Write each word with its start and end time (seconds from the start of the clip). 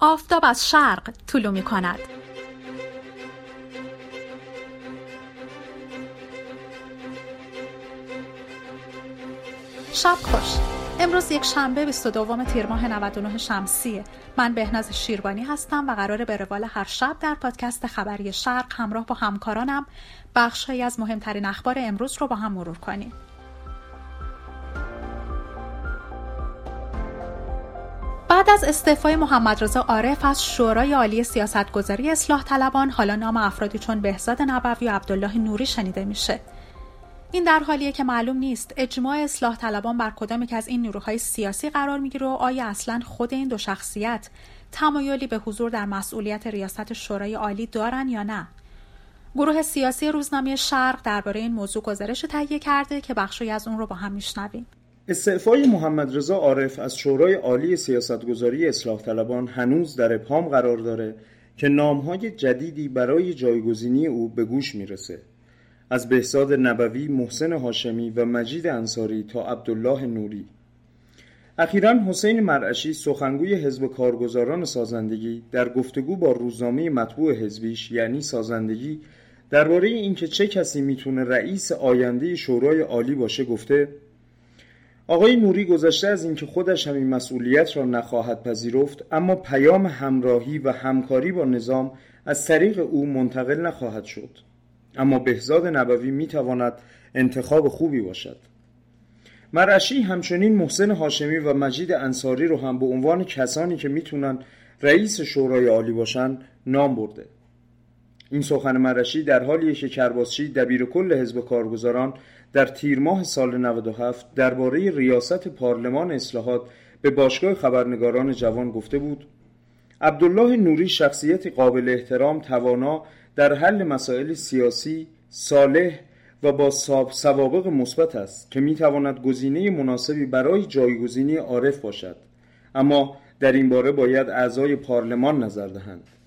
آفتاب 0.00 0.44
از 0.44 0.70
شرق 0.70 1.10
طلو 1.26 1.52
می 1.52 1.62
کند. 1.62 1.98
شب 9.92 10.14
خوش. 10.14 10.58
امروز 11.00 11.30
یک 11.30 11.44
شنبه 11.44 11.86
22 11.86 12.44
تیر 12.44 12.66
ماه 12.66 12.88
99 12.88 13.38
شمسیه 13.38 14.04
من 14.36 14.54
بهناز 14.54 14.92
شیربانی 14.92 15.44
هستم 15.44 15.88
و 15.88 15.94
قراره 15.94 16.24
به 16.24 16.36
روال 16.36 16.64
هر 16.64 16.84
شب 16.84 17.16
در 17.20 17.34
پادکست 17.34 17.86
خبری 17.86 18.32
شرق 18.32 18.72
همراه 18.76 19.06
با 19.06 19.14
همکارانم 19.14 19.86
بخشهایی 20.34 20.82
از 20.82 21.00
مهمترین 21.00 21.44
اخبار 21.44 21.74
امروز 21.78 22.16
رو 22.20 22.26
با 22.26 22.36
هم 22.36 22.52
مرور 22.52 22.78
کنیم. 22.78 23.12
بعد 28.28 28.50
از 28.50 28.64
استعفای 28.64 29.16
محمد 29.16 29.64
رضا 29.64 29.80
عارف 29.80 30.24
از 30.24 30.44
شورای 30.44 30.92
عالی 30.92 31.24
سیاستگذاری 31.24 32.10
اصلاح 32.10 32.42
طلبان 32.42 32.90
حالا 32.90 33.16
نام 33.16 33.36
افرادی 33.36 33.78
چون 33.78 34.00
بهزاد 34.00 34.42
نبوی 34.42 34.88
و 34.88 34.92
عبدالله 34.92 35.38
نوری 35.38 35.66
شنیده 35.66 36.04
میشه. 36.04 36.40
این 37.32 37.44
در 37.44 37.58
حالیه 37.58 37.92
که 37.92 38.04
معلوم 38.04 38.36
نیست 38.36 38.74
اجماع 38.76 39.16
اصلاح 39.16 39.56
طلبان 39.56 39.98
بر 39.98 40.10
کدام 40.10 40.46
که 40.46 40.56
از 40.56 40.68
این 40.68 40.82
نیروهای 40.82 41.18
سیاسی 41.18 41.70
قرار 41.70 41.98
می‌گیره 41.98 42.26
و 42.26 42.30
آیا 42.30 42.66
اصلا 42.66 43.00
خود 43.04 43.34
این 43.34 43.48
دو 43.48 43.58
شخصیت 43.58 44.28
تمایلی 44.72 45.26
به 45.26 45.38
حضور 45.38 45.70
در 45.70 45.84
مسئولیت 45.84 46.46
ریاست 46.46 46.92
شورای 46.92 47.34
عالی 47.34 47.66
دارن 47.66 48.08
یا 48.08 48.22
نه؟ 48.22 48.46
گروه 49.34 49.62
سیاسی 49.62 50.08
روزنامه 50.08 50.56
شرق 50.56 51.02
درباره 51.04 51.40
این 51.40 51.52
موضوع 51.52 51.82
گزارش 51.82 52.20
تهیه 52.20 52.58
کرده 52.58 53.00
که 53.00 53.14
بخشی 53.14 53.50
از 53.50 53.68
اون 53.68 53.78
رو 53.78 53.86
با 53.86 53.96
هم 53.96 54.12
میشنویم. 54.12 54.66
استعفای 55.08 55.66
محمد 55.66 56.16
رضا 56.16 56.36
عارف 56.36 56.78
از 56.78 56.96
شورای 56.96 57.34
عالی 57.34 57.76
سیاستگذاری 57.76 58.66
اصلاح 58.66 59.02
طلبان 59.02 59.46
هنوز 59.46 59.96
در 59.96 60.12
ابهام 60.12 60.48
قرار 60.48 60.78
داره 60.78 61.14
که 61.56 61.68
نامهای 61.68 62.30
جدیدی 62.30 62.88
برای 62.88 63.34
جایگزینی 63.34 64.06
او 64.06 64.28
به 64.28 64.44
گوش 64.44 64.74
می‌رسه. 64.74 65.18
از 65.90 66.08
بهزاد 66.08 66.52
نبوی، 66.52 67.08
محسن 67.08 67.52
هاشمی 67.52 68.10
و 68.10 68.24
مجید 68.24 68.66
انصاری 68.66 69.22
تا 69.22 69.46
عبدالله 69.46 70.06
نوری. 70.06 70.44
اخیرا 71.58 71.94
حسین 72.08 72.40
مرعشی 72.40 72.92
سخنگوی 72.92 73.54
حزب 73.54 73.86
کارگزاران 73.86 74.64
سازندگی 74.64 75.42
در 75.52 75.68
گفتگو 75.68 76.16
با 76.16 76.32
روزنامه 76.32 76.90
مطبوع 76.90 77.34
حزبیش 77.34 77.92
یعنی 77.92 78.20
سازندگی 78.20 79.00
درباره 79.50 79.88
اینکه 79.88 80.26
چه 80.26 80.46
کسی 80.46 80.80
می‌تونه 80.80 81.24
رئیس 81.24 81.72
آینده 81.72 82.34
شورای 82.34 82.80
عالی 82.80 83.14
باشه 83.14 83.44
گفته 83.44 83.88
آقای 85.10 85.36
نوری 85.36 85.64
گذشته 85.64 86.08
از 86.08 86.24
اینکه 86.24 86.46
خودش 86.46 86.86
همین 86.86 87.08
مسئولیت 87.08 87.76
را 87.76 87.84
نخواهد 87.84 88.42
پذیرفت 88.42 89.04
اما 89.12 89.36
پیام 89.36 89.86
همراهی 89.86 90.58
و 90.58 90.72
همکاری 90.72 91.32
با 91.32 91.44
نظام 91.44 91.92
از 92.26 92.46
طریق 92.46 92.78
او 92.78 93.06
منتقل 93.06 93.60
نخواهد 93.60 94.04
شد. 94.04 94.30
اما 94.96 95.18
بهزاد 95.18 95.66
نبوی 95.66 96.10
می‌تواند 96.10 96.72
انتخاب 97.14 97.68
خوبی 97.68 98.00
باشد. 98.00 98.36
مرعشی 99.52 100.02
همچنین 100.02 100.54
محسن 100.54 100.90
هاشمی 100.90 101.36
و 101.36 101.54
مجید 101.54 101.92
انصاری 101.92 102.46
رو 102.46 102.56
هم 102.56 102.78
به 102.78 102.86
عنوان 102.86 103.24
کسانی 103.24 103.76
که 103.76 103.88
می‌تونن 103.88 104.38
رئیس 104.82 105.20
شورای 105.20 105.66
عالی 105.66 105.92
باشن 105.92 106.38
نام 106.66 106.94
برده. 106.94 107.26
این 108.30 108.42
سخن 108.42 108.76
مرشی 108.76 109.22
در 109.22 109.44
حالیه 109.44 109.74
که 109.74 109.88
کرباسچی 109.88 110.48
دبیر 110.48 110.84
کل 110.84 111.12
حزب 111.12 111.40
کارگزاران 111.40 112.14
در 112.52 112.66
تیر 112.66 112.98
ماه 112.98 113.24
سال 113.24 113.56
97 113.56 114.34
درباره 114.34 114.90
ریاست 114.90 115.48
پارلمان 115.48 116.12
اصلاحات 116.12 116.62
به 117.02 117.10
باشگاه 117.10 117.54
خبرنگاران 117.54 118.32
جوان 118.32 118.70
گفته 118.70 118.98
بود 118.98 119.26
عبدالله 120.00 120.56
نوری 120.56 120.88
شخصیت 120.88 121.46
قابل 121.46 121.88
احترام 121.88 122.40
توانا 122.40 123.02
در 123.36 123.54
حل 123.54 123.82
مسائل 123.82 124.34
سیاسی 124.34 125.06
صالح 125.28 126.00
و 126.42 126.52
با 126.52 126.70
سوابق 127.10 127.66
مثبت 127.66 128.16
است 128.16 128.50
که 128.50 128.60
می 128.60 128.74
تواند 128.74 129.20
گزینه 129.20 129.70
مناسبی 129.70 130.26
برای 130.26 130.66
جایگزینی 130.66 131.36
عارف 131.36 131.78
باشد 131.78 132.16
اما 132.74 133.16
در 133.40 133.52
این 133.52 133.68
باره 133.68 133.92
باید 133.92 134.28
اعضای 134.28 134.76
پارلمان 134.76 135.42
نظر 135.42 135.66
دهند. 135.66 136.17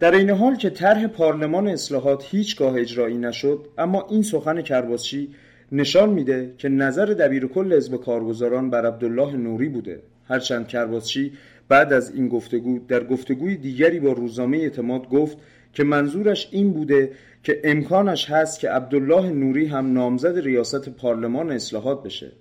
در 0.00 0.14
این 0.14 0.30
حال 0.30 0.56
که 0.56 0.70
طرح 0.70 1.06
پارلمان 1.06 1.68
اصلاحات 1.68 2.24
هیچگاه 2.30 2.74
اجرایی 2.74 3.18
نشد 3.18 3.68
اما 3.78 4.06
این 4.10 4.22
سخن 4.22 4.62
کرباسچی 4.62 5.34
نشان 5.72 6.10
میده 6.10 6.54
که 6.58 6.68
نظر 6.68 7.04
دبیر 7.04 7.46
کل 7.46 7.72
حزب 7.72 7.96
کارگزاران 7.96 8.70
بر 8.70 8.86
عبدالله 8.86 9.36
نوری 9.36 9.68
بوده. 9.68 10.02
هرچند 10.28 10.68
کرباسچی 10.68 11.32
بعد 11.68 11.92
از 11.92 12.14
این 12.14 12.28
گفتگو 12.28 12.78
در 12.88 13.04
گفتگوی 13.04 13.56
دیگری 13.56 14.00
با 14.00 14.12
روزنامه 14.12 14.56
اعتماد 14.56 15.08
گفت 15.08 15.36
که 15.72 15.84
منظورش 15.84 16.48
این 16.50 16.72
بوده 16.72 17.10
که 17.42 17.60
امکانش 17.64 18.30
هست 18.30 18.60
که 18.60 18.70
عبدالله 18.70 19.30
نوری 19.30 19.66
هم 19.66 19.92
نامزد 19.92 20.38
ریاست 20.38 20.88
پارلمان 20.88 21.50
اصلاحات 21.50 22.02
بشه. 22.02 22.32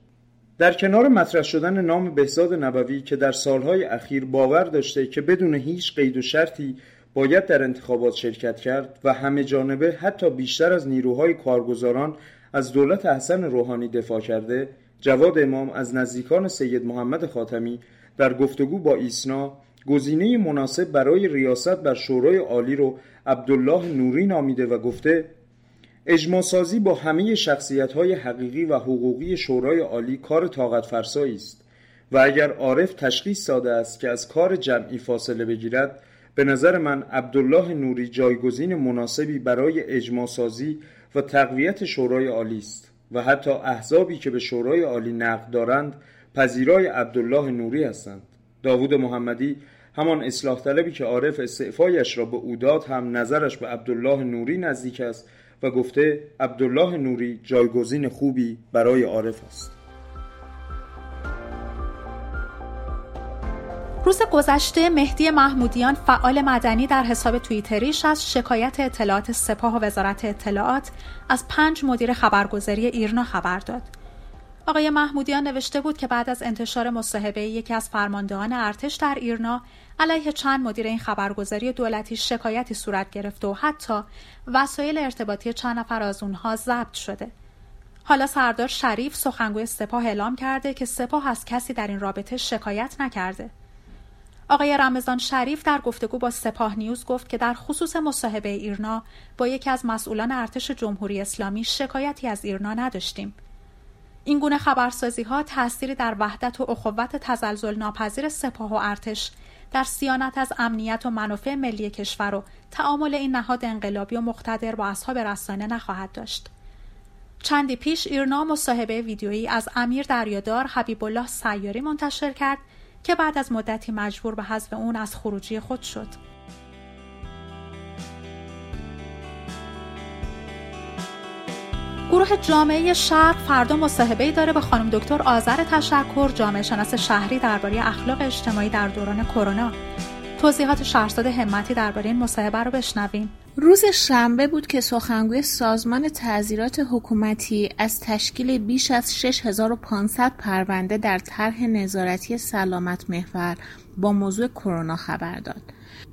در 0.58 0.74
کنار 0.74 1.08
مطرح 1.08 1.42
شدن 1.42 1.86
نام 1.86 2.16
بهزاد 2.16 2.54
نبوی 2.54 3.02
که 3.02 3.16
در 3.16 3.32
سالهای 3.32 3.84
اخیر 3.84 4.26
باور 4.26 4.64
داشته 4.64 5.08
که 5.08 5.22
بدون 5.22 5.56
هیچ 5.56 5.96
قید 5.96 6.18
و 6.18 6.22
شرطی 6.22 6.76
باید 7.14 7.46
در 7.46 7.64
انتخابات 7.64 8.16
شرکت 8.16 8.60
کرد 8.60 9.00
و 9.04 9.14
همه 9.14 9.44
جانبه 9.44 9.92
حتی 9.92 10.30
بیشتر 10.30 10.74
از 10.74 10.88
نیروهای 10.88 11.34
کارگزاران 11.34 12.16
از 12.54 12.72
دولت 12.72 13.06
حسن 13.06 13.44
روحانی 13.44 13.88
دفاع 13.88 14.20
کرده 14.20 14.70
جواد 15.02 15.40
امام 15.40 15.70
از 15.70 15.96
نزدیکان 15.96 16.48
سید 16.48 16.86
محمد 16.86 17.26
خاتمی 17.26 17.80
در 18.18 18.34
گفتگو 18.34 18.80
با 18.80 18.96
ایسنا 18.96 19.58
گزینه 19.88 20.38
مناسب 20.38 20.92
برای 20.92 21.28
ریاست 21.28 21.76
بر 21.76 21.94
شورای 21.94 22.38
عالی 22.38 22.76
رو 22.76 23.00
عبدالله 23.26 23.86
نوری 23.86 24.26
نامیده 24.26 24.66
و 24.66 24.78
گفته 24.78 25.26
اجماع 26.06 26.42
سازی 26.42 26.80
با 26.80 26.96
همه 26.96 27.36
شخصیت 27.36 27.94
های 27.94 28.14
حقیقی 28.14 28.66
و 28.66 28.76
حقوقی 28.76 29.38
شورای 29.38 29.80
عالی 29.80 30.18
کار 30.18 30.48
طاقت 30.48 30.86
فرسایی 30.86 31.36
است 31.36 31.64
و 32.12 32.18
اگر 32.18 32.52
عارف 32.52 32.94
تشخیص 32.94 33.50
داده 33.50 33.72
است 33.72 34.00
که 34.00 34.10
از 34.10 34.28
کار 34.28 34.56
جمعی 34.56 34.98
فاصله 34.98 35.46
بگیرد 35.46 36.00
به 36.40 36.46
نظر 36.46 36.78
من 36.78 37.04
عبدالله 37.04 37.74
نوری 37.74 38.08
جایگزین 38.08 38.76
مناسبی 38.76 39.40
برای 39.40 39.84
اجماع 39.84 40.28
سازی 40.28 40.80
و 41.16 41.22
تقویت 41.22 41.86
شورای 41.86 42.28
عالی 42.28 42.58
است 42.58 42.92
و 43.12 43.22
حتی 43.22 43.52
احزابی 43.52 44.18
که 44.18 44.30
به 44.30 44.40
شورای 44.40 44.82
عالی 44.82 45.12
نقد 45.12 45.50
دارند 45.50 45.96
پذیرای 46.36 46.88
عبدالله 46.88 47.52
نوری 47.52 47.84
هستند. 47.84 48.22
داوود 48.64 48.94
محمدی 48.94 49.56
همان 49.96 50.24
اصلاح 50.24 50.62
طلبی 50.62 50.92
که 50.92 51.04
عارف 51.04 51.40
استعفایش 51.40 52.18
را 52.18 52.26
به 52.26 52.38
اوداد 52.38 52.84
هم 52.84 53.18
نظرش 53.18 53.58
به 53.58 53.68
عبدالله 53.68 54.24
نوری 54.24 54.58
نزدیک 54.58 55.02
است 55.02 55.30
و 55.64 55.70
گفته 55.70 56.24
عبدالله 56.40 56.98
نوری 56.98 57.40
جایگزین 57.44 58.10
خوبی 58.10 58.58
برای 58.74 59.04
عارف 59.04 59.44
است. 59.44 59.79
روز 64.06 64.22
گذشته 64.32 64.90
مهدی 64.90 65.30
محمودیان 65.30 65.94
فعال 65.94 66.42
مدنی 66.42 66.88
در 66.88 67.04
حساب 67.04 67.38
توییتریش 67.38 68.06
از 68.06 68.32
شکایت 68.32 68.80
اطلاعات 68.80 69.32
سپاه 69.32 69.76
و 69.76 69.80
وزارت 69.80 70.26
اطلاعات 70.26 70.92
از 71.30 71.48
پنج 71.48 71.86
مدیر 71.86 72.14
خبرگزاری 72.14 72.86
ایرنا 72.86 73.24
خبر 73.24 73.60
داد. 73.60 73.82
آقای 74.68 74.90
محمودیان 74.90 75.48
نوشته 75.48 75.82
بود 75.82 75.98
که 75.98 76.08
بعد 76.08 76.30
از 76.30 76.44
انتشار 76.44 76.90
مصاحبه 76.90 77.42
یکی 77.42 77.74
از 77.74 77.90
فرماندهان 77.90 78.54
ارتش 78.54 78.96
در 78.96 79.16
ایرنا 79.16 79.62
علیه 80.00 80.32
چند 80.32 80.66
مدیر 80.66 80.88
این 80.88 81.00
خبرگزاری 81.00 81.72
دولتی 81.72 82.18
شکایتی 82.18 82.74
صورت 82.74 83.10
گرفته 83.10 83.48
و 83.48 83.54
حتی 83.54 84.02
وسایل 84.48 84.98
ارتباطی 84.98 85.54
چند 85.54 85.80
نفر 85.80 86.02
از 86.02 86.24
اونها 86.24 86.56
ضبط 86.56 86.94
شده. 86.94 87.32
حالا 88.04 88.28
سردار 88.28 88.68
شریف 88.68 89.16
سخنگوی 89.16 89.66
سپاه 89.66 90.06
اعلام 90.06 90.36
کرده 90.36 90.74
که 90.74 90.86
سپاه 90.86 91.28
از 91.28 91.46
کسی 91.46 91.74
در 91.74 91.88
این 91.88 92.00
رابطه 92.00 92.38
شکایت 92.38 92.96
نکرده. 93.00 93.50
آقای 94.50 94.78
رمضان 94.78 95.18
شریف 95.18 95.64
در 95.64 95.82
گفتگو 95.82 96.18
با 96.18 96.30
سپاه 96.30 96.76
نیوز 96.76 97.06
گفت 97.06 97.30
که 97.30 97.38
در 97.38 97.54
خصوص 97.54 97.96
مصاحبه 97.96 98.50
ایرنا 98.50 99.04
با 99.38 99.48
یکی 99.48 99.70
از 99.70 99.86
مسئولان 99.86 100.32
ارتش 100.32 100.72
جمهوری 100.72 101.22
اسلامی 101.22 101.64
شکایتی 101.64 102.28
از 102.28 102.46
ایرنا 102.46 102.74
نداشتیم. 102.74 103.34
این 104.24 104.40
گونه 104.40 104.58
خبرسازی 104.58 105.24
ها 105.24 105.44
تأثیری 105.44 105.96
در 105.96 106.16
وحدت 106.20 106.62
و 106.62 106.72
اخوت 106.72 107.16
تزلزل 107.16 107.76
ناپذیر 107.76 108.30
سپاه 108.30 108.72
و 108.72 108.76
ارتش 108.76 109.32
در 109.72 109.84
سیانت 109.84 110.38
از 110.38 110.54
امنیت 110.58 111.06
و 111.06 111.10
منافع 111.10 111.56
ملی 111.56 111.90
کشور 111.90 112.36
و 112.36 112.44
تعامل 112.72 113.16
این 113.16 113.36
نهاد 113.36 113.66
انقلابی 113.66 114.16
و 114.16 114.22
مقتدر 114.22 114.76
با 114.76 114.88
اصحاب 114.88 115.18
رسانه 115.18 115.68
نخواهد 115.68 116.12
داشت. 116.12 116.50
چندی 117.44 117.76
پیش 117.76 118.08
ایرنا 118.08 118.44
مصاحبه 118.44 119.02
ویدیویی 119.02 119.48
از 119.48 119.70
امیر 119.76 120.06
دریادار 120.06 120.68
حبیب 120.68 121.04
الله 121.04 121.28
سیاری 121.28 121.82
منتشر 121.82 122.34
کرد 122.34 122.58
که 123.04 123.16
بعد 123.16 123.38
از 123.38 123.52
مدتی 123.52 123.92
مجبور 123.92 124.36
به 124.36 124.44
حذف 124.44 124.74
اون 124.74 124.96
از 124.96 125.16
خروجی 125.16 125.60
خود 125.60 125.82
شد. 125.82 126.08
گروه 132.12 132.38
جامعه 132.38 132.94
شرق 132.94 133.38
فردا 133.38 133.76
مصاحبه 133.76 134.32
داره 134.32 134.54
به 134.54 134.62
خانم 134.62 134.90
دکتر 134.90 135.22
آذر 135.22 135.64
تشکر 135.64 136.30
جامعه 136.30 136.62
شناس 136.62 136.94
شهری 136.94 137.40
درباره 137.40 137.88
اخلاق 137.88 138.22
اجتماعی 138.22 138.70
در 138.70 138.88
دوران 138.88 139.26
کرونا 139.26 139.72
توضیحات 140.42 140.84
شهرزاد 140.84 141.26
همتی 141.26 141.74
درباره 141.74 142.08
این 142.08 142.20
مصاحبه 142.20 142.58
رو 142.58 142.72
بشنویم 142.72 143.30
روز 143.62 143.86
شنبه 143.86 144.48
بود 144.48 144.68
که 144.68 144.82
سخنگوی 144.82 145.42
سازمان 145.42 146.10
تعذیرات 146.10 146.82
حکومتی 146.92 147.70
از 147.78 148.00
تشکیل 148.00 148.58
بیش 148.58 148.92
از 148.92 149.16
6500 149.16 150.32
پرونده 150.38 150.98
در 150.98 151.20
طرح 151.20 151.64
نظارتی 151.64 152.38
سلامت 152.38 153.10
محور 153.10 153.58
با 153.98 154.12
موضوع 154.12 154.48
کرونا 154.48 154.96
خبر 154.96 155.40
داد. 155.40 155.62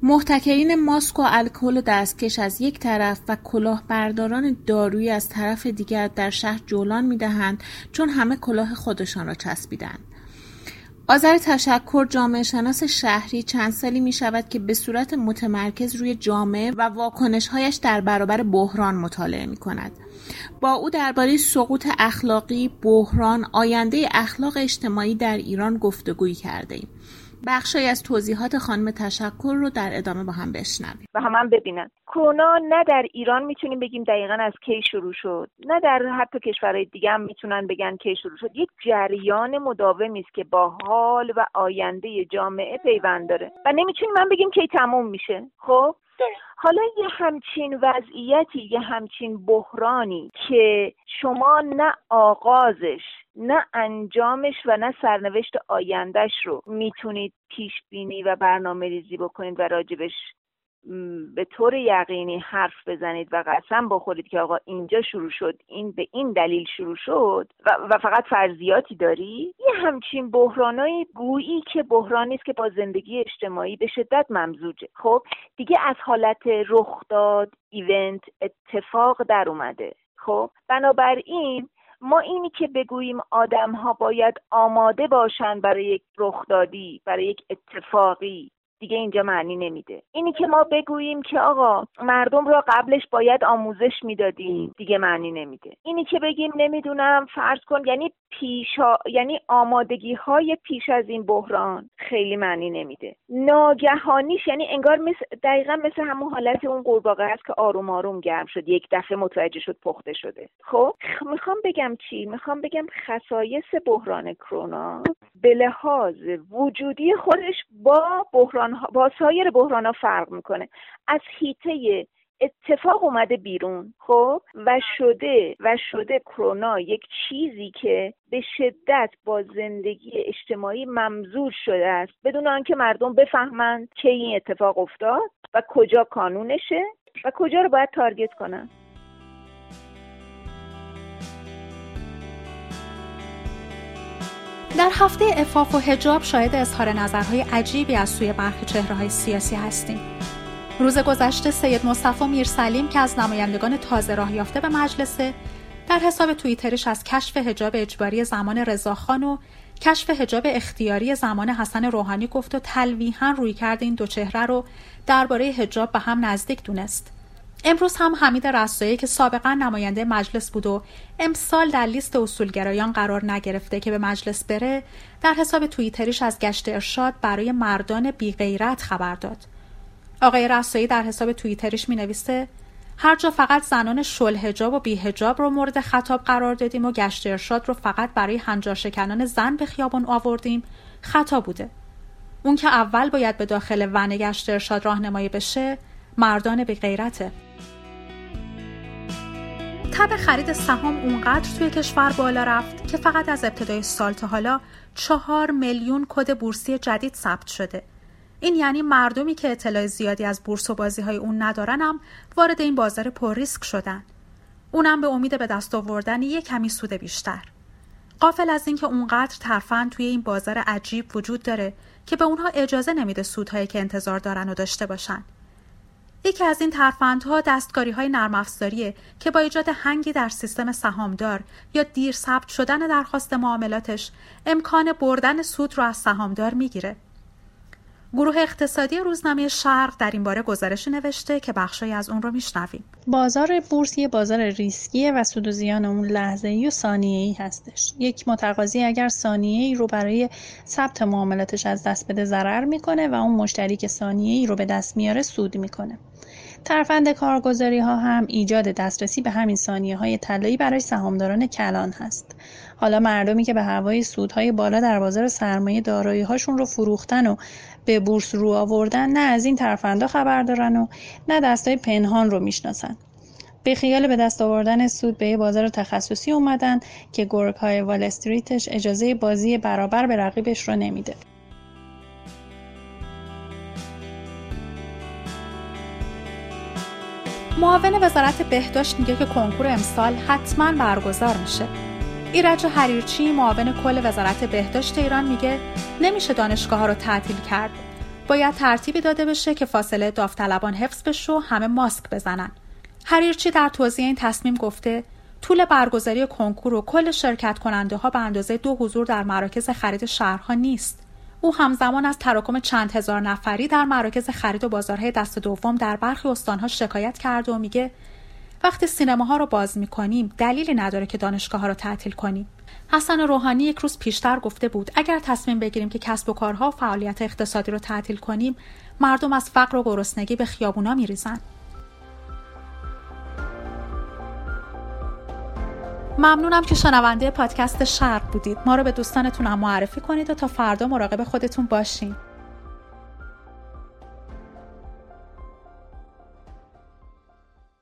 محتکرین 0.02 0.84
ماسک 0.84 1.19
و 1.19 1.22
الکل 1.26 1.76
و 1.76 1.81
دستکش 1.81 2.38
از 2.38 2.60
یک 2.60 2.78
طرف 2.78 3.20
و 3.28 3.37
کلاهبرداران 3.44 4.56
دارویی 4.66 5.10
از 5.10 5.28
طرف 5.28 5.66
دیگر 5.66 6.08
در 6.08 6.31
شهر 6.31 6.60
جولان 6.66 7.04
می‌دهند 7.04 7.62
چون 7.93 8.08
همه 8.08 8.37
کلاه 8.37 8.75
خودشان 8.75 9.26
را 9.26 9.34
چسبیدند. 9.34 9.98
آذر 11.08 11.38
تشکر 11.38 12.06
جامعه 12.11 12.43
شناس 12.43 12.85
شهری 12.85 13.43
چند 13.43 13.73
سالی 13.73 14.00
می 14.00 14.12
شود 14.12 14.49
که 14.49 14.58
به 14.58 14.75
صورت 14.75 15.14
متمرکز 15.14 15.97
روی 15.97 16.14
جامعه 16.14 16.70
و 16.70 16.82
واکنشهایش 16.82 17.75
در 17.75 18.00
برابر 18.00 18.43
بحران 18.43 18.94
مطالعه 18.94 19.47
می 19.47 19.56
کند. 19.56 19.93
با 20.61 20.73
او 20.73 20.91
درباره 20.91 21.37
سقوط 21.37 21.88
اخلاقی، 21.99 22.70
بحران، 22.82 23.47
آینده 23.53 24.08
اخلاق 24.11 24.56
اجتماعی 24.56 25.14
در 25.14 25.37
ایران 25.37 25.76
گفتگویی 25.79 26.35
کرده 26.35 26.75
ایم. 26.75 26.88
بخشی 27.46 27.78
از 27.78 28.02
توضیحات 28.02 28.58
خانم 28.58 28.90
تشکر 28.90 29.54
رو 29.54 29.70
در 29.70 29.90
ادامه 29.93 30.25
با 30.25 30.32
هم 30.32 30.52
بشنویم. 30.52 31.06
و 31.14 31.20
هم, 31.20 31.34
هم 31.34 31.50
ببینن 31.50 31.90
کرونا 32.06 32.58
نه 32.69 32.84
در 32.84 33.06
ایران 33.12 33.44
می‌تونیم 33.44 33.81
بگیم 33.81 34.04
دقیقا 34.04 34.37
از 34.40 34.52
کی 34.64 34.82
شروع 34.90 35.12
شد 35.12 35.50
نه 35.66 35.81
در 35.81 36.02
حتی 36.20 36.38
کشورهای 36.38 36.84
دیگه 36.84 37.10
هم 37.10 37.20
می‌تونن 37.20 37.66
بگن 37.66 37.96
کی 37.96 38.16
شروع 38.16 38.37
شد. 38.37 38.50
یک 38.54 38.69
جریان 38.87 39.58
مداومی 39.58 40.20
است 40.20 40.34
که 40.34 40.44
با 40.44 40.78
حال 40.87 41.32
و 41.37 41.46
آینده 41.54 42.25
جامعه 42.25 42.78
پیوند 42.78 43.28
داره. 43.28 43.52
و 43.66 43.72
نمی‌تونیم 43.72 44.14
من 44.16 44.28
بگیم 44.31 44.50
کی 44.50 44.66
تموم 44.66 45.06
میشه. 45.06 45.43
خب؟ 45.58 45.96
حالا 46.57 46.83
یه 46.99 47.09
همچین 47.09 47.79
وضعیتی 47.83 48.69
یه 48.71 48.81
همچین 48.81 49.47
بحرانی 49.47 50.31
که 50.49 50.93
شما 51.21 51.61
نه 51.61 51.95
آغازش 52.09 53.03
نه 53.37 53.67
انجامش 53.75 54.55
و 54.67 54.77
نه 54.77 54.95
سرنوشت 55.03 55.57
آیندهش 55.69 56.33
رو 56.45 56.63
می‌تونید 56.67 57.33
پیش 57.49 57.73
بینی 57.91 58.23
و 58.23 58.37
برنامه 58.37 58.89
ریزی 58.89 59.17
بکنید 59.17 59.61
و 59.61 59.63
راجبش 59.63 60.13
به 61.35 61.44
طور 61.44 61.75
یقینی 61.75 62.38
حرف 62.38 62.88
بزنید 62.88 63.29
و 63.33 63.44
قسم 63.47 63.88
بخورید 63.88 64.29
که 64.29 64.41
آقا 64.41 64.59
اینجا 64.65 65.03
شروع 65.03 65.31
شد 65.31 65.62
این 65.67 65.93
به 65.93 66.09
این 66.12 66.33
دلیل 66.33 66.65
شروع 66.77 66.97
شد 66.97 67.53
و, 67.67 67.99
فقط 68.03 68.25
فرضیاتی 68.25 68.94
داری؟ 68.94 69.55
یه 69.59 69.87
همچین 69.87 70.31
بحرانایی 70.31 71.05
گویی 71.05 71.62
که 71.73 71.83
بحرانی 71.83 72.35
است 72.35 72.44
که 72.44 72.53
با 72.53 72.69
زندگی 72.69 73.21
اجتماعی 73.21 73.77
به 73.77 73.87
شدت 73.87 74.27
ممزوجه. 74.31 74.88
خب 74.94 75.23
دیگه 75.56 75.77
از 75.81 75.97
حالت 76.05 76.47
رخ 76.69 77.03
داد 77.09 77.53
ایونت 77.71 78.23
اتفاق 78.41 79.23
در 79.23 79.49
اومده. 79.49 79.94
خب 80.17 80.50
بنابراین 80.69 81.69
ما 82.00 82.19
اینی 82.19 82.50
که 82.50 82.67
بگوییم 82.67 83.19
آدم 83.31 83.73
ها 83.73 83.93
باید 83.93 84.35
آماده 84.50 85.06
باشند 85.06 85.62
برای 85.62 85.85
یک 85.85 86.03
رخدادی 86.19 87.00
برای 87.05 87.27
یک 87.27 87.43
اتفاقی 87.50 88.50
دیگه 88.78 88.96
اینجا 88.96 89.23
معنی 89.23 89.56
نمیده. 89.56 90.02
اینی 90.12 90.32
که 90.32 90.46
ما 90.46 90.64
بگوییم 90.64 91.23
که 91.23 91.40
آقا 91.40 91.84
مردم 92.02 92.46
را 92.46 92.64
قبلش 92.69 93.06
باید 93.11 93.44
آموزش 93.44 94.02
می‌دادیم 94.02 94.75
دیگه 94.76 94.99
معنی 94.99 95.32
نمیده. 95.32 95.76
اینی 95.82 96.05
که 96.05 96.19
بگیم 96.19 96.52
نمی‌دونم 96.56 97.26
فرض 97.34 97.61
کن 97.67 97.82
یعنی 97.87 98.12
پیشا 98.31 98.96
یعنی 99.06 99.40
آمادگی 99.49 100.14
های 100.14 100.56
پیش 100.62 100.88
از 100.88 101.08
این 101.08 101.26
بحران 101.26 101.90
خیلی 101.96 102.37
معنی 102.37 102.70
نمیده. 102.70 103.17
ناگهانیش 103.28 104.46
یعنی 104.46 104.67
انگار 104.70 104.96
مثل 104.96 105.25
دقیقا 105.43 105.76
مثل 105.84 106.02
همون 106.02 106.32
حالت 106.32 106.64
اون 106.64 106.82
قورباغه 106.82 107.25
است 107.25 107.44
که 107.44 107.55
آروم 107.58 107.90
آروم 107.90 108.20
گرم 108.20 108.46
شد 108.46 108.69
یک 108.69 108.87
دفعه 108.90 109.17
متوجه 109.17 109.61
شد 109.61 109.76
پخته 109.82 110.12
شده. 110.12 110.49
خب 110.62 110.94
می‌خوام 111.31 111.56
بگم 111.64 111.96
چی؟ 112.11 112.26
می‌خوام 112.26 112.61
بگم 112.61 112.87
خصایص 113.06 113.64
بحران 113.87 114.34
کرونا 114.34 115.02
به 115.43 115.55
لحاظ 115.55 116.17
وجودی 116.50 117.14
خودش 117.14 117.55
با 117.82 118.26
بحران 118.32 118.66
با 118.93 119.11
سایر 119.19 119.51
بحران 119.51 119.87
ها 119.87 119.93
فرق 119.93 120.31
می‌کنه. 120.31 120.69
از 121.09 121.21
هیته 121.39 122.07
اتفاق 122.41 123.05
اومده 123.05 123.37
بیرون 123.37 123.95
خب؟ 123.99 124.43
و 124.55 124.81
شده 124.99 125.57
و 125.61 125.77
شده 125.91 126.19
کرونا 126.19 126.81
یک 126.81 127.03
چیزی 127.29 127.73
که 127.81 128.15
به 128.31 128.41
شدت 128.57 129.11
با 129.25 129.43
زندگی 129.43 130.13
اجتماعی 130.15 130.85
ممزور 130.85 131.53
شده 131.65 131.87
است. 131.87 132.13
بدون 132.25 132.47
آنکه 132.47 132.75
مردم 132.75 133.15
بفهمند 133.15 133.89
که 133.95 134.09
این 134.09 134.37
اتفاق 134.37 134.79
افتاد 134.79 135.31
و 135.55 135.63
کجا 135.69 136.05
کانونشه 136.05 136.83
و 137.25 137.33
کجا 137.35 137.63
رو 137.63 137.69
باید 137.69 137.89
تارگت 137.91 138.35
کنن. 138.35 138.69
در 144.76 144.90
هفته 144.93 145.25
افاف 145.37 145.75
و 145.75 145.78
هجاب 145.78 146.23
شاهد 146.23 146.55
اظهار 146.55 146.93
نظرهای 146.93 147.40
عجیبی 147.40 147.96
از 147.96 148.11
سوی 148.11 148.32
برخی 148.32 148.67
چهره 148.67 148.94
های 148.94 149.08
سیاسی 149.08 149.56
هستیم. 149.56 150.00
روز 150.78 150.99
گذشته 150.99 151.50
سید 151.50 151.87
مصطفی 151.87 152.26
میرسلیم 152.26 152.88
که 152.88 152.99
از 152.99 153.19
نمایندگان 153.19 153.76
تازه 153.76 154.14
راه 154.14 154.32
یافته 154.32 154.61
به 154.61 154.69
مجلسه 154.69 155.34
در 155.88 155.99
حساب 155.99 156.32
توییترش 156.32 156.87
از 156.87 157.05
کشف 157.05 157.37
هجاب 157.37 157.73
اجباری 157.76 158.25
زمان 158.25 158.58
رضاخان 158.58 159.25
و 159.25 159.37
کشف 159.81 160.11
هجاب 160.11 160.43
اختیاری 160.46 161.14
زمان 161.14 161.50
حسن 161.50 161.84
روحانی 161.84 162.26
گفت 162.26 162.55
و 162.55 162.58
تلویحا 162.58 163.31
روی 163.31 163.52
کرده 163.52 163.84
این 163.84 163.94
دو 163.94 164.06
چهره 164.06 164.46
رو 164.46 164.64
درباره 165.06 165.44
هجاب 165.44 165.93
به 165.93 165.99
هم 165.99 166.25
نزدیک 166.25 166.62
دونست. 166.62 167.16
امروز 167.69 167.97
هم 167.97 168.15
حمید 168.15 168.47
رسایی 168.47 168.97
که 168.97 169.07
سابقا 169.07 169.55
نماینده 169.55 170.05
مجلس 170.05 170.51
بود 170.51 170.67
و 170.67 170.83
امسال 171.19 171.71
در 171.71 171.87
لیست 171.87 172.17
اصولگرایان 172.17 172.93
قرار 172.93 173.33
نگرفته 173.33 173.81
که 173.81 173.91
به 173.91 173.99
مجلس 173.99 174.45
بره 174.45 174.83
در 175.23 175.35
حساب 175.35 175.67
توییتریش 175.67 176.23
از 176.23 176.39
گشت 176.39 176.69
ارشاد 176.69 177.15
برای 177.21 177.53
مردان 177.53 178.11
بیغیرت 178.11 178.83
خبر 178.83 179.15
داد. 179.15 179.37
آقای 180.23 180.49
رسایی 180.49 180.87
در 180.87 181.03
حساب 181.03 181.33
توییتریش 181.33 181.89
می 181.89 181.97
نویسه 181.97 182.49
هر 182.97 183.17
جا 183.17 183.31
فقط 183.31 183.63
زنان 183.63 184.03
شل 184.03 184.37
هجاب 184.37 184.75
و 184.75 184.81
بیهجاب 184.81 185.39
رو 185.39 185.51
مورد 185.51 185.81
خطاب 185.81 186.25
قرار 186.25 186.55
دادیم 186.55 186.85
و 186.85 186.93
گشت 186.93 187.27
ارشاد 187.27 187.69
رو 187.69 187.75
فقط 187.75 188.11
برای 188.15 188.37
هنجار 188.37 188.75
شکنان 188.75 189.25
زن 189.25 189.57
به 189.57 189.67
خیابان 189.67 190.05
آوردیم 190.05 190.63
خطا 191.01 191.41
بوده. 191.41 191.71
اون 192.43 192.57
که 192.57 192.69
اول 192.69 193.11
باید 193.11 193.37
به 193.37 193.47
داخل 193.47 193.91
ون 193.93 194.17
گشت 194.17 194.51
ارشاد 194.51 194.85
راهنمایی 194.85 195.29
بشه 195.29 195.79
مردان 196.19 196.65
به 196.65 196.75
غیرته 196.75 197.32
تب 199.98 200.17
خرید 200.17 200.53
سهام 200.53 200.96
اونقدر 200.96 201.50
توی 201.58 201.70
کشور 201.70 202.12
بالا 202.12 202.44
رفت 202.44 202.88
که 202.88 202.96
فقط 202.96 203.29
از 203.29 203.44
ابتدای 203.44 203.82
سال 203.82 204.12
تا 204.12 204.26
حالا 204.26 204.60
چهار 204.94 205.50
میلیون 205.50 206.06
کد 206.08 206.38
بورسی 206.38 206.79
جدید 206.79 207.15
ثبت 207.15 207.46
شده. 207.46 207.82
این 208.41 208.55
یعنی 208.55 208.82
مردمی 208.82 209.34
که 209.34 209.50
اطلاع 209.53 209.86
زیادی 209.86 210.24
از 210.24 210.41
بورس 210.44 210.70
و 210.70 210.74
بازی 210.74 211.03
های 211.03 211.17
اون 211.17 211.43
ندارن 211.43 211.81
هم 211.81 212.00
وارد 212.36 212.60
این 212.60 212.74
بازار 212.74 213.10
پر 213.10 213.34
ریسک 213.34 213.65
شدن. 213.65 214.05
اونم 214.72 215.00
به 215.00 215.06
امید 215.06 215.38
به 215.38 215.46
دست 215.46 215.74
آوردن 215.74 216.22
یک 216.22 216.44
کمی 216.44 216.69
سود 216.69 216.93
بیشتر. 216.93 217.43
قافل 218.20 218.50
از 218.50 218.67
اینکه 218.67 218.86
اونقدر 218.86 219.36
ترفند 219.41 219.91
توی 219.91 220.05
این 220.06 220.22
بازار 220.22 220.58
عجیب 220.58 221.17
وجود 221.17 221.43
داره 221.43 221.72
که 222.06 222.17
به 222.17 222.24
اونها 222.24 222.48
اجازه 222.48 222.93
نمیده 222.93 223.22
سودهایی 223.22 223.67
که 223.67 223.81
انتظار 223.81 224.19
دارن 224.19 224.48
و 224.48 224.55
داشته 224.55 224.86
باشن. 224.86 225.24
یکی 226.25 226.44
از 226.44 226.61
این 226.61 226.70
ترفندها 226.70 227.41
دستکاری 227.41 227.91
های 227.91 228.08
نرم 228.08 228.35
افزاریه 228.35 228.94
که 229.20 229.31
با 229.31 229.41
ایجاد 229.41 229.65
هنگی 229.69 230.13
در 230.13 230.29
سیستم 230.29 230.73
سهامدار 230.73 231.41
یا 231.75 231.82
دیر 231.82 232.13
ثبت 232.13 232.49
شدن 232.49 232.79
درخواست 232.79 233.32
معاملاتش 233.32 234.11
امکان 234.46 234.93
بردن 234.93 235.43
سود 235.43 235.79
رو 235.79 235.85
از 235.85 235.96
سهامدار 235.96 236.55
می‌گیره. 236.55 236.96
گروه 238.13 238.36
اقتصادی 238.39 238.98
روزنامه 238.98 239.48
شرق 239.48 239.94
در 239.98 240.10
این 240.10 240.25
باره 240.25 240.43
گزارش 240.43 240.89
نوشته 240.89 241.41
که 241.41 241.53
بخشی 241.53 241.93
از 241.93 242.10
اون 242.10 242.22
رو 242.22 242.31
میشنویم. 242.31 242.84
بازار 243.06 243.60
بورس 243.70 243.98
یه 243.98 244.08
بازار 244.08 244.51
ریسکیه 244.51 245.13
و 245.13 245.25
سود 245.25 245.48
و 245.48 245.51
زیان 245.51 245.84
اون 245.84 246.06
لحظه 246.06 246.48
ای 246.48 246.67
و 246.67 246.70
ثانیه 246.70 247.27
ای 247.27 247.32
هستش. 247.32 247.93
یک 247.98 248.29
متقاضی 248.29 248.82
اگر 248.82 249.08
ثانیه 249.08 249.65
ای 249.65 249.75
رو 249.75 249.86
برای 249.86 250.29
ثبت 250.67 251.03
معاملاتش 251.03 251.67
از 251.67 251.82
دست 251.82 252.08
بده 252.08 252.25
ضرر 252.25 252.65
می‌کنه 252.65 253.08
و 253.08 253.15
اون 253.15 253.34
مشتری 253.34 253.77
که 253.77 253.89
ثانیه 253.89 254.34
ای 254.34 254.46
رو 254.46 254.56
به 254.56 254.65
دست 254.65 254.96
میاره 254.96 255.22
سود 255.22 255.56
می‌کنه. 255.56 255.98
ترفند 256.65 257.13
کارگزاری 257.13 257.79
ها 257.79 257.96
هم 257.96 258.25
ایجاد 258.29 258.65
دسترسی 258.65 259.22
به 259.22 259.31
همین 259.31 259.56
ثانیه 259.56 259.96
های 259.96 260.19
طلایی 260.19 260.56
برای 260.56 260.81
سهامداران 260.81 261.46
کلان 261.46 261.93
هست. 261.93 262.36
حالا 262.77 263.01
مردمی 263.01 263.45
که 263.45 263.55
به 263.55 263.63
هوای 263.63 264.03
سودهای 264.03 264.53
بالا 264.53 264.81
در 264.81 265.01
بازار 265.01 265.29
سرمایه 265.29 265.81
دارایی 265.81 266.23
هاشون 266.23 266.59
رو 266.59 266.65
فروختن 266.65 267.27
و 267.27 267.37
به 267.85 268.01
بورس 268.01 268.35
رو 268.35 268.49
آوردن 268.51 269.11
نه 269.11 269.21
از 269.21 269.45
این 269.45 269.56
ترفندا 269.56 270.06
خبر 270.06 270.43
دارن 270.43 270.77
و 270.77 270.87
نه 271.29 271.41
دستای 271.41 271.77
پنهان 271.77 272.31
رو 272.31 272.41
می‌شناسن 272.41 272.97
به 273.63 273.75
خیال 273.75 274.06
به 274.06 274.17
دست 274.17 274.43
آوردن 274.43 274.89
سود 274.89 275.19
به 275.19 275.37
بازار 275.37 275.69
تخصصی 275.69 276.33
اومدن 276.33 276.81
که 277.13 277.25
گرگ 277.25 277.55
های 277.55 277.81
وال 277.81 278.03
استریتش 278.03 278.69
اجازه 278.73 279.15
بازی 279.15 279.59
برابر 279.59 280.06
به 280.06 280.17
رقیبش 280.17 280.69
رو 280.69 280.77
نمیده. 280.77 281.15
معاون 287.59 287.95
وزارت 288.03 288.43
بهداشت 288.43 288.99
میگه 288.99 289.17
که 289.17 289.27
کنکور 289.27 289.67
امسال 289.67 290.15
حتما 290.15 290.73
برگزار 290.73 291.37
میشه 291.37 291.85
ایرج 292.36 292.66
حریرچی 292.66 293.32
معاون 293.32 293.72
کل 293.82 294.00
وزارت 294.05 294.44
بهداشت 294.44 294.98
ایران 294.98 295.24
میگه 295.24 295.60
نمیشه 296.00 296.34
دانشگاه 296.34 296.78
ها 296.78 296.86
رو 296.86 296.94
تعطیل 296.94 297.36
کرد. 297.36 297.70
باید 298.28 298.55
ترتیبی 298.55 299.00
داده 299.00 299.24
بشه 299.24 299.55
که 299.55 299.64
فاصله 299.64 300.10
داوطلبان 300.10 300.74
حفظ 300.74 301.02
بشه 301.02 301.32
و 301.32 301.38
همه 301.38 301.66
ماسک 301.66 302.10
بزنن. 302.10 302.50
حریرچی 303.05 303.50
در 303.50 303.69
توضیح 303.69 304.06
این 304.06 304.14
تصمیم 304.14 304.55
گفته 304.55 305.05
طول 305.43 305.64
برگزاری 305.64 306.26
کنکور 306.26 306.74
و 306.74 306.82
کل 306.82 307.10
شرکت 307.10 307.58
کننده 307.58 307.96
ها 307.96 308.10
به 308.10 308.19
اندازه 308.19 308.56
دو 308.56 308.76
حضور 308.81 309.06
در 309.06 309.22
مراکز 309.22 309.70
خرید 309.70 310.05
شهرها 310.05 310.55
نیست. 310.55 311.02
او 311.40 311.55
همزمان 311.55 312.05
از 312.05 312.19
تراکم 312.19 312.58
چند 312.58 312.93
هزار 312.93 313.20
نفری 313.20 313.69
در 313.69 313.84
مراکز 313.84 314.31
خرید 314.31 314.64
و 314.64 314.69
بازارهای 314.69 315.10
دست 315.10 315.38
دوم 315.38 315.74
در 315.74 315.96
برخی 315.96 316.28
استانها 316.28 316.69
شکایت 316.69 317.19
کرده 317.19 317.52
و 317.52 317.58
میگه 317.58 317.90
وقتی 318.65 318.86
سینماها 318.86 319.36
رو 319.36 319.46
باز 319.46 319.79
می‌کنیم 319.79 320.32
دلیلی 320.39 320.75
نداره 320.75 321.06
که 321.06 321.19
دانشگاه 321.19 321.60
ها 321.60 321.67
رو 321.67 321.75
تعطیل 321.75 322.13
کنیم. 322.13 322.48
حسن 322.93 323.20
روحانی 323.20 323.65
یک 323.65 323.79
روز 323.79 323.98
پیشتر 323.98 324.39
گفته 324.39 324.69
بود 324.69 324.91
اگر 324.94 325.19
تصمیم 325.19 325.58
بگیریم 325.58 325.89
که 325.89 325.98
کسب 325.98 326.29
و 326.29 326.32
کارها 326.32 326.69
و 326.69 326.70
فعالیت 326.70 327.22
اقتصادی 327.22 327.70
رو 327.70 327.79
تعطیل 327.79 328.17
کنیم 328.17 328.56
مردم 329.01 329.32
از 329.32 329.51
فقر 329.51 329.77
و 329.77 329.82
گرسنگی 329.82 330.36
به 330.36 330.44
خیابونا 330.44 330.94
میریزن. 330.94 331.41
ممنونم 336.19 336.65
که 336.65 336.75
شنونده 336.75 337.31
پادکست 337.31 337.84
شرق 337.84 338.32
بودید. 338.32 338.58
ما 338.67 338.77
رو 338.77 338.84
به 338.84 338.93
دوستانتون 338.93 339.46
هم 339.46 339.58
معرفی 339.58 340.01
کنید 340.01 340.31
و 340.31 340.34
تا 340.34 340.46
فردا 340.46 340.86
مراقب 340.86 341.25
خودتون 341.25 341.67
باشین. 341.67 342.17